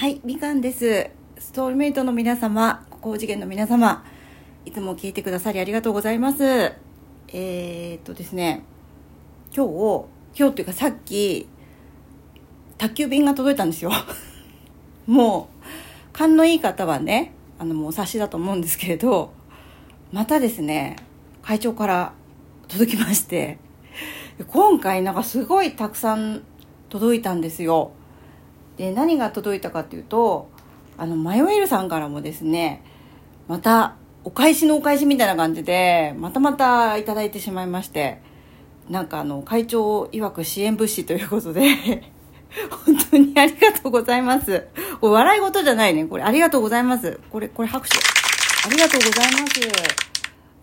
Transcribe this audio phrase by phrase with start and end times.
[0.00, 1.10] はい、みかんです。
[1.38, 4.02] ストールメイトの皆様、高次元の皆様、
[4.64, 6.42] いつも聞いてくださりありがとうございます。
[6.42, 8.62] えー、っとですね、
[9.54, 10.06] 今日、
[10.38, 11.46] 今日っていうかさっき、
[12.78, 13.90] 宅急便が届いたんですよ。
[15.06, 19.34] もう、勘のいい方はね、あのもうお察しだと思うんですけれど、
[20.12, 20.96] またですね、
[21.42, 22.14] 会長から
[22.68, 23.58] 届きまして、
[24.48, 26.40] 今回なんかすごいたくさん
[26.88, 27.92] 届いたんですよ。
[28.76, 30.48] で何が届いたかというと
[30.96, 32.82] あのマヨエルさんからもですね
[33.48, 38.20] またお返しのお返しみたいな感じでまたまたいただいてしまいまして
[38.88, 41.62] なんかあの会長曰く支援物資ということで
[42.84, 44.66] 本当にありがとうございます。
[45.00, 46.24] これ笑い事じゃないねこれ。
[46.24, 47.20] ありがとうございます。
[47.30, 47.96] これこれ拍手。
[47.96, 50.00] ありがとうございます。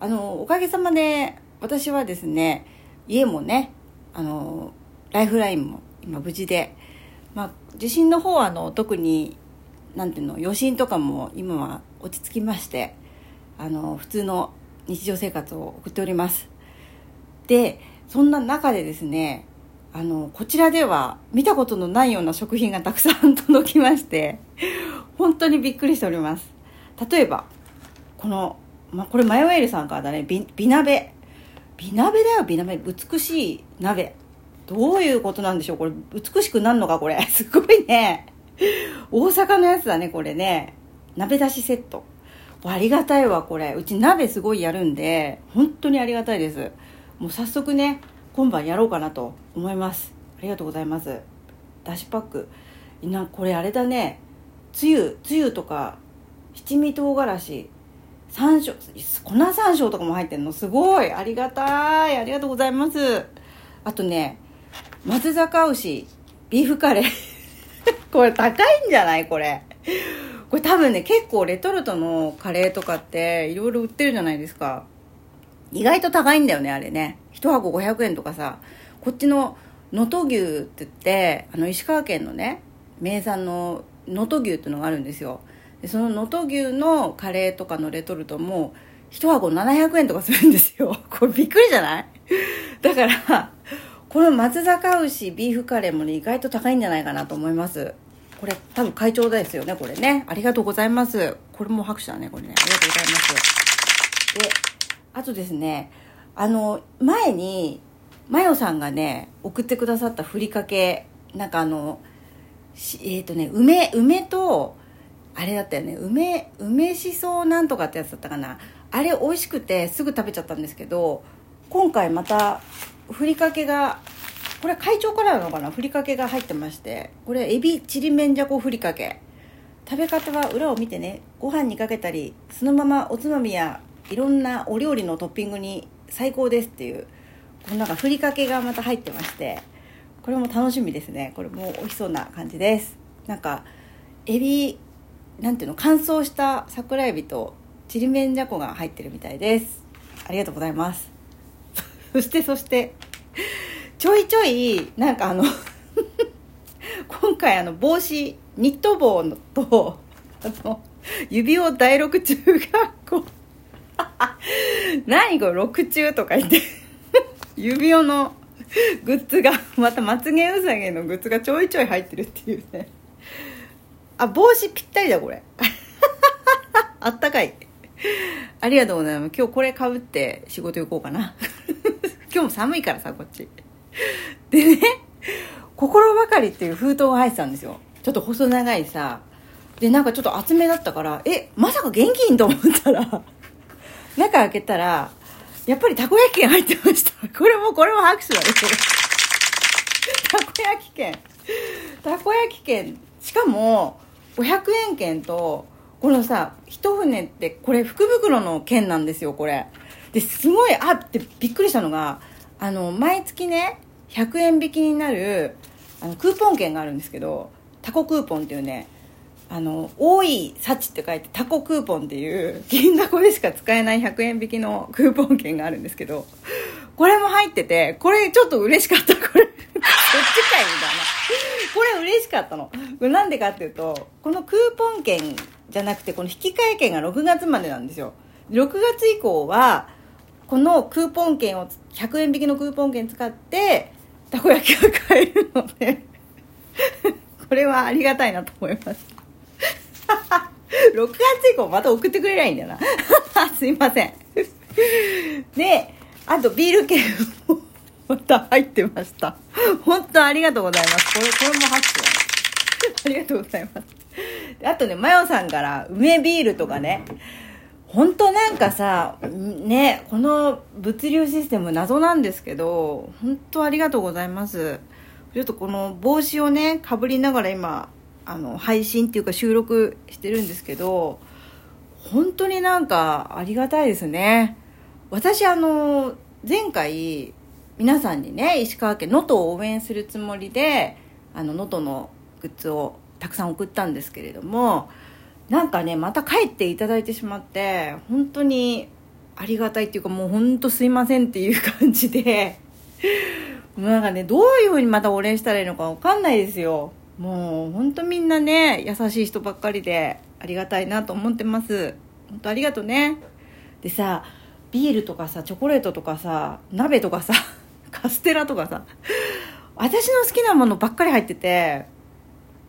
[0.00, 2.66] あのおかげさまで私はですね
[3.08, 3.72] 家もね
[4.12, 4.72] あの
[5.10, 6.76] ライフラインも今無事で
[7.38, 9.36] まあ、地震の方はあの特に
[9.94, 12.96] なんていうの余震とかも今は落ち着きまして
[13.58, 14.52] あの普通の
[14.88, 16.48] 日常生活を送っております。
[17.46, 17.78] で
[18.08, 19.44] そんな中でですね
[19.92, 24.40] あのこちらでは見たことのないような食品がたくさん届きまして
[25.16, 26.50] 本当にびっくりしております。
[27.08, 27.44] 例えば
[28.16, 28.58] この、
[28.90, 31.14] まあ、これマヨエールさんからだね美美鍋。
[31.76, 32.78] 美鍋だよ美鍋。
[32.78, 34.16] 美しい鍋。
[34.68, 35.78] どういうことなんでしょう？
[35.78, 36.98] これ美しくなるのか？
[36.98, 37.20] これ。
[37.30, 38.26] すごいね。
[39.10, 40.74] 大阪のやつだねこれね。
[41.16, 42.04] 鍋出しセット。
[42.64, 43.74] ありがたいわこれ。
[43.74, 46.70] うち鍋すごいやるんで本当にありがたいです。
[47.18, 48.00] もう早速ね
[48.34, 50.12] 今晩やろうかなと思います。
[50.38, 51.20] ありがとうございます。
[51.84, 52.48] だしパック。
[53.02, 54.18] なこれあれだね。
[54.72, 55.98] つゆつゆとか
[56.54, 57.70] 七味唐辛子。
[58.30, 58.74] 山椒
[59.24, 60.52] 粉山椒とかも入ってんの。
[60.52, 61.10] すごい。
[61.10, 62.16] ありがたい。
[62.18, 63.24] ありがとうございます。
[63.84, 64.38] あとね
[65.04, 66.06] 松坂牛
[66.50, 67.04] ビーフカレー。
[68.12, 69.26] これ高いんじゃない？
[69.26, 69.62] これ。
[70.50, 74.84] これ多分ね結構レトルトのカレーとかっていろいろ売ってるじゃないですか。
[75.72, 77.18] 意外と高いんだよねあれね。
[77.34, 78.58] 1箱500円とかさ。
[79.00, 79.56] こっちの
[79.92, 82.60] 能登牛って言ってあの石川県のね
[83.00, 85.40] 名産の能登牛っていうのがあるんですよ。
[85.80, 88.74] でその能登牛のカレーとかのレトルトも
[89.12, 90.96] 1箱700円とかするんですよ。
[91.08, 92.06] これびっくりじゃない？
[92.82, 93.52] だから
[94.18, 97.94] この松坂牛ビーフカレーもね意外と高いんじゃないかなと思います。
[98.40, 100.24] これ多分会長ですよねこれね。
[100.26, 101.36] ありがとうございます。
[101.52, 102.54] これも拍手だねこれね。
[102.60, 104.34] ありがとうございます。
[104.34, 104.50] で
[105.14, 105.92] あとですね
[106.34, 107.80] あの前に
[108.28, 112.00] マヨさんがね送ってくださったふりかけなんかあの
[112.74, 114.74] えっ、ー、とね梅梅と
[115.36, 118.58] あれだったよね梅梅しそなんとかってやつだったかな。
[118.90, 121.22] あれ美味しくてすぐ食べちゃったんですけど
[121.70, 122.60] 今回また
[123.10, 124.00] ふりかけが
[124.60, 125.70] これ会長からなのかな？
[125.70, 129.20] ふりかけが入ってましてこれエビちりめんじゃこふりかけ。
[129.88, 131.22] 食べ方は裏を見てね。
[131.38, 133.80] ご飯にかけたりそのままおつまみや
[134.10, 137.06] いろんなお料理のトッピングに最高ですっていう
[137.64, 139.60] このなんかふりかけがまた入ってまして
[140.22, 141.32] これも楽しみですね。
[141.34, 142.98] これも美味しそうな感じです。
[143.26, 143.64] なんか
[144.26, 144.78] エビ
[145.40, 147.54] なんていうの乾燥した桜エビと
[147.86, 149.84] ちりめんじゃこが入ってるみたいです。
[150.26, 151.17] ありがとうございます。
[152.12, 152.94] そしてそして
[153.98, 155.44] ちょいちょいなんかあの
[157.08, 159.98] 今回あの帽子ニット帽のと
[160.42, 160.82] あの
[161.30, 163.24] 指輪第六中学校
[165.06, 166.62] 何これ六中とか言って
[167.56, 168.34] 指輪の
[169.04, 172.88] グッズがまたまつげうさぎのグッズがちょいちょい入ってるっていうね。
[174.18, 175.42] あ帽子ぴったりだこれ。
[177.00, 177.54] あったかい。
[178.60, 179.32] ありがとうございます。
[179.36, 181.34] 今日これかぶって仕事行こうかな。
[182.32, 183.48] 今日も寒いからさこっち。
[184.50, 184.80] でね
[185.76, 187.78] 心ばかりっていう封筒が入ってたんですよ。
[188.02, 189.20] ちょっと細長いさ。
[189.80, 193.22] でなんかちょっと厚めだったからえまさか現金と思ったら。
[194.16, 195.10] 中開けたら
[195.66, 197.28] やっぱりたこ焼き券入ってました。
[197.28, 198.46] これもこれも拍手だね
[200.30, 201.18] たこ焼き券。
[202.02, 202.98] たこ焼き券。
[203.20, 204.00] しかも
[204.36, 205.66] 500円券と
[206.00, 209.66] このさ一船ってこれ福袋の券なんですよこれ。
[210.12, 212.20] ですごいあってびっくりしたのが
[212.58, 215.56] あの毎月ね100円引きになる
[216.00, 217.50] あのクーポン券があるんですけど
[217.82, 218.88] タコクーポンっていうね
[219.50, 226.26] あの多い幸って書いてタコクーポンっていう銀だこでしか使えない100円引きのクーポン券があるんですけど
[226.96, 229.14] これも入っててこれちょっと嬉しかった。
[229.14, 231.08] これそっちかいみたいな。
[231.74, 232.70] これ嬉しかったの。
[233.00, 235.36] なんでかっていうとこのクーポン券
[235.70, 238.14] じゃなくてこの引換券が6月までなんですよ。
[238.50, 239.88] 6月以降は
[240.48, 243.92] このクーポン券を100円引きのクーポン券使って
[244.30, 246.02] たこ焼きが買えるので。
[247.48, 249.06] これはありがたいなと思います。
[250.94, 251.18] 6月
[251.52, 252.78] 以降また送ってくれないんだよな。
[253.56, 254.12] すいません。
[255.56, 255.94] で
[256.26, 257.00] あとビール券
[257.46, 257.60] も
[258.06, 259.36] また入ってました。
[259.82, 261.14] 本当ありがとうございます。
[261.14, 262.08] これこれも拍手だ
[263.04, 263.86] ありがとうございます。
[264.64, 267.04] あとねマヨさんから梅ビールとかね
[267.88, 274.80] 本当なんかさねこの物流システム謎なんですけど本当ありがとうございます。
[275.34, 277.88] ちょっとこの帽子をねかぶりながら今
[278.24, 281.18] あの配信っていうか収録してるんですけど
[281.96, 284.56] 本当になんかありがたいですね。
[285.10, 286.14] 私あの
[286.46, 287.32] 前回
[287.78, 290.96] 皆さんにね石川県能登を応援するつもりで
[291.34, 292.10] あの能登の
[292.42, 294.90] グッズをたくさん送ったんですけれども
[295.48, 298.88] なんかねまた帰っていただいてしまって本当に
[299.36, 302.58] ありがたいっていうかもう本当すいませんっていう感じで。
[303.78, 306.92] なんかねどういうふうにまたお礼したらいいのか分かんないですよ。
[307.16, 311.94] もう本当みんなね優しい人ばっかりでありがたいなと思ってます。
[312.28, 313.18] 本当ありがとね。
[313.80, 314.24] でさ
[314.72, 317.34] ビールとかさチョコレートとかさ鍋とかさ
[317.92, 318.82] カステラとかさ
[319.76, 321.86] 私の好きなものばっかり入ってて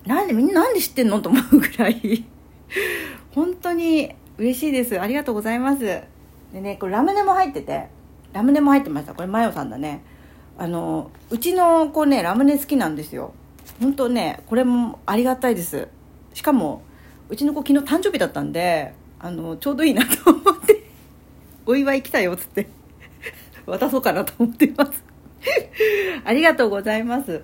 [0.05, 2.23] なんでみんななんで知ってんのと思うぐらい。
[3.33, 4.99] 本当に嬉しいです。
[4.99, 5.83] ありがとうございます。
[5.83, 7.87] でねこれラムネも入ってて
[8.33, 9.13] ラムネも入ってました。
[9.13, 10.01] これマヨさんだね。
[10.57, 13.33] あのうちの子ねラムネ好きなんですよ。
[13.81, 15.87] 本当ねこれもありがたいです。
[16.33, 16.81] しかも
[17.29, 20.83] うちの子昨日誕生日だったんであのちょうどいいなと思って
[21.65, 22.67] お祝い来たよっつって
[23.65, 25.03] 渡そうかなと思っています。
[26.25, 27.43] ありがとうございます。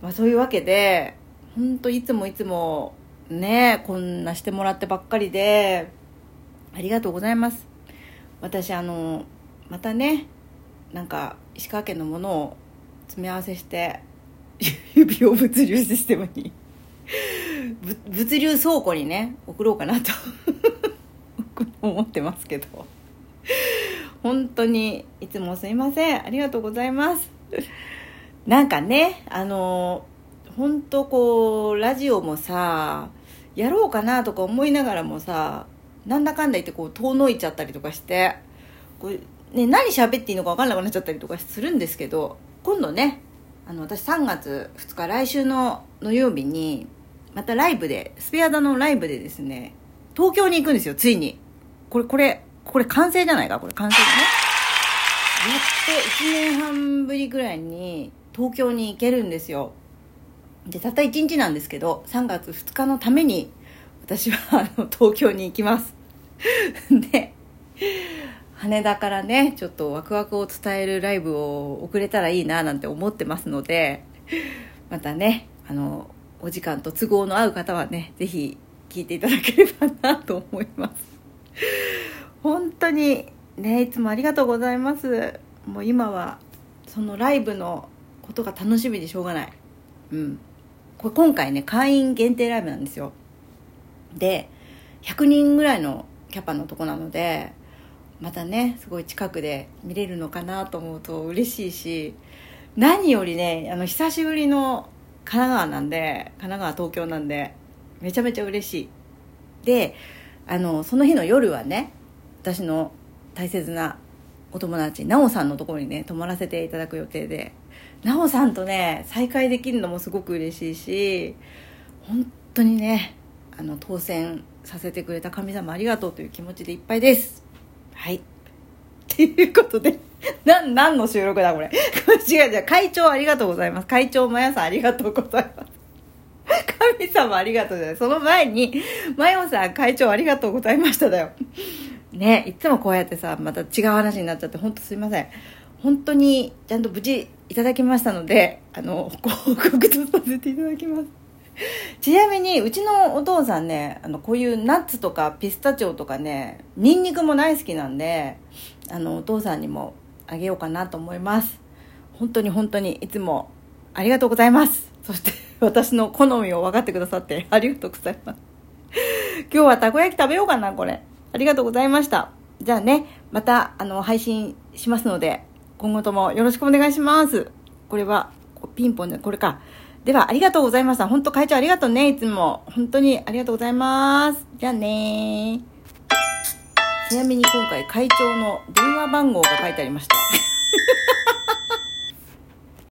[0.00, 1.14] まあそういうわけで
[1.54, 2.94] 本当いつもいつも
[3.30, 5.88] ねこんなしてもらってばっかりで
[6.74, 7.66] ありがとうございます。
[8.40, 9.24] 私あの
[9.68, 10.26] またね
[10.92, 12.56] なんか石川県のものを
[13.06, 14.00] 詰め合わせして
[14.94, 16.52] 指を物流システムに
[18.08, 20.10] 物流倉庫にね送ろうかなと
[21.80, 22.86] 思ってますけど。
[24.22, 26.24] 本当にいつもすいません。
[26.24, 27.28] ありがとうございます。
[28.46, 30.04] なんかねあの
[30.56, 33.08] 本当こうラジオもさ
[33.54, 35.66] やろうかなとか思いながらもさ
[36.06, 38.36] なんだかんだ言ってこう遠のいちゃったりとかして
[38.98, 39.18] これ、
[39.52, 43.20] ね、何喋っていいのか分かんなくなっちゃったりとかするんですけど今度ね
[43.66, 46.86] あの私3月2日来週の土曜日に
[47.34, 49.74] またライブでスペアダのライブでですね
[50.14, 51.38] 東京に行くんですよついに。
[51.88, 53.58] これこれこれ完成じゃないか？
[53.58, 54.12] これ完成だね。
[55.50, 59.72] やっと1年半ぶりぐらいに東京に行けるんですよ。
[60.66, 63.50] でたった1日なんですけど3月2日のために
[64.04, 65.94] 私はあの東京に行きます。
[67.10, 67.32] で
[68.54, 74.04] 羽田からねちょっとワクワクを伝えるライブを送れたらいいななんて思ってますので
[74.88, 76.10] またねあの
[76.40, 78.56] お時間と都合の合う方はね是非
[78.88, 80.94] 聞いていただければなと思います。
[82.42, 83.26] 本当に
[83.56, 85.40] ねいつもありがとうございます。
[85.66, 86.38] もう今は
[86.86, 87.88] そのライブの
[88.20, 89.52] ことが楽しみでしょうがない。
[90.12, 90.38] うん。
[91.02, 93.12] これ今回ね会員限定ライブなんですよ。
[94.16, 94.48] で
[95.02, 97.52] 100人ぐらいのキャパのとこなので
[98.20, 102.14] またねすごい近くで見れるのかなと思うと嬉しいし
[102.76, 104.88] 何よりねあの久しぶりの
[105.24, 107.54] 神奈川なんで神奈川東京なんで
[108.00, 108.88] めちゃめちゃ嬉しい。
[109.64, 109.96] で
[110.46, 111.92] あのその日の夜はね
[112.42, 112.92] 私の
[113.34, 113.98] 大切な
[114.52, 117.52] お友達奈緒さんのところにね泊まらせていただく予定で
[118.02, 121.36] 奈緒さんとね再会できるのもすごく嬉しいし
[122.02, 123.14] 本当にね
[123.56, 127.44] あの当選させてくれた神様ありがとうという気持ちでいっぱいです。
[127.94, 128.16] はい。
[128.16, 128.20] っ
[129.06, 129.98] ていうことで
[130.44, 131.70] な何の収録だこれ。
[132.28, 133.86] 違う違う会長ありがとうございます。
[133.86, 135.72] 会長まやさんありがとうございます。
[136.98, 137.96] 神様ありがとうじゃない。
[137.96, 138.82] その前に
[139.16, 141.30] まよさん会長ありがとうございましただよ。
[142.12, 145.26] ねいつもこうやってさまた違う話になっちゃって本当すいません。
[145.82, 151.08] 本当にちゃんと無事いただきましたのであの報告とさせていただきます。
[152.00, 158.38] ちなみにうちのお父さんねあのこういうナッツとかピスタチオとかねニンニクも大好きなんで
[158.90, 159.92] あのお父さんにも
[160.26, 161.60] あげようかなと思います。
[162.14, 163.50] 本当に本当にいつも
[163.92, 164.90] ありがとうございます。
[165.02, 168.38] そして私の好みを分かってくださってありがとうございます。
[169.52, 171.02] 今日はたこ焼き食べようかなこれ。
[171.34, 172.30] ありがとうございました。
[172.62, 175.44] じゃあねまたあの配信しますので
[175.82, 177.50] 今後ともよろしくお願いします
[177.88, 178.30] これは
[178.76, 179.60] ピンポンでこれか
[180.04, 181.06] では、ありがとうございました。
[181.06, 182.64] 本当会長ありがとうね、いつも。
[182.66, 184.44] 本当にありがとうございます。
[184.56, 185.60] じゃあね
[187.08, 190.16] ちなみに今回会長の電話番号が書いてありました。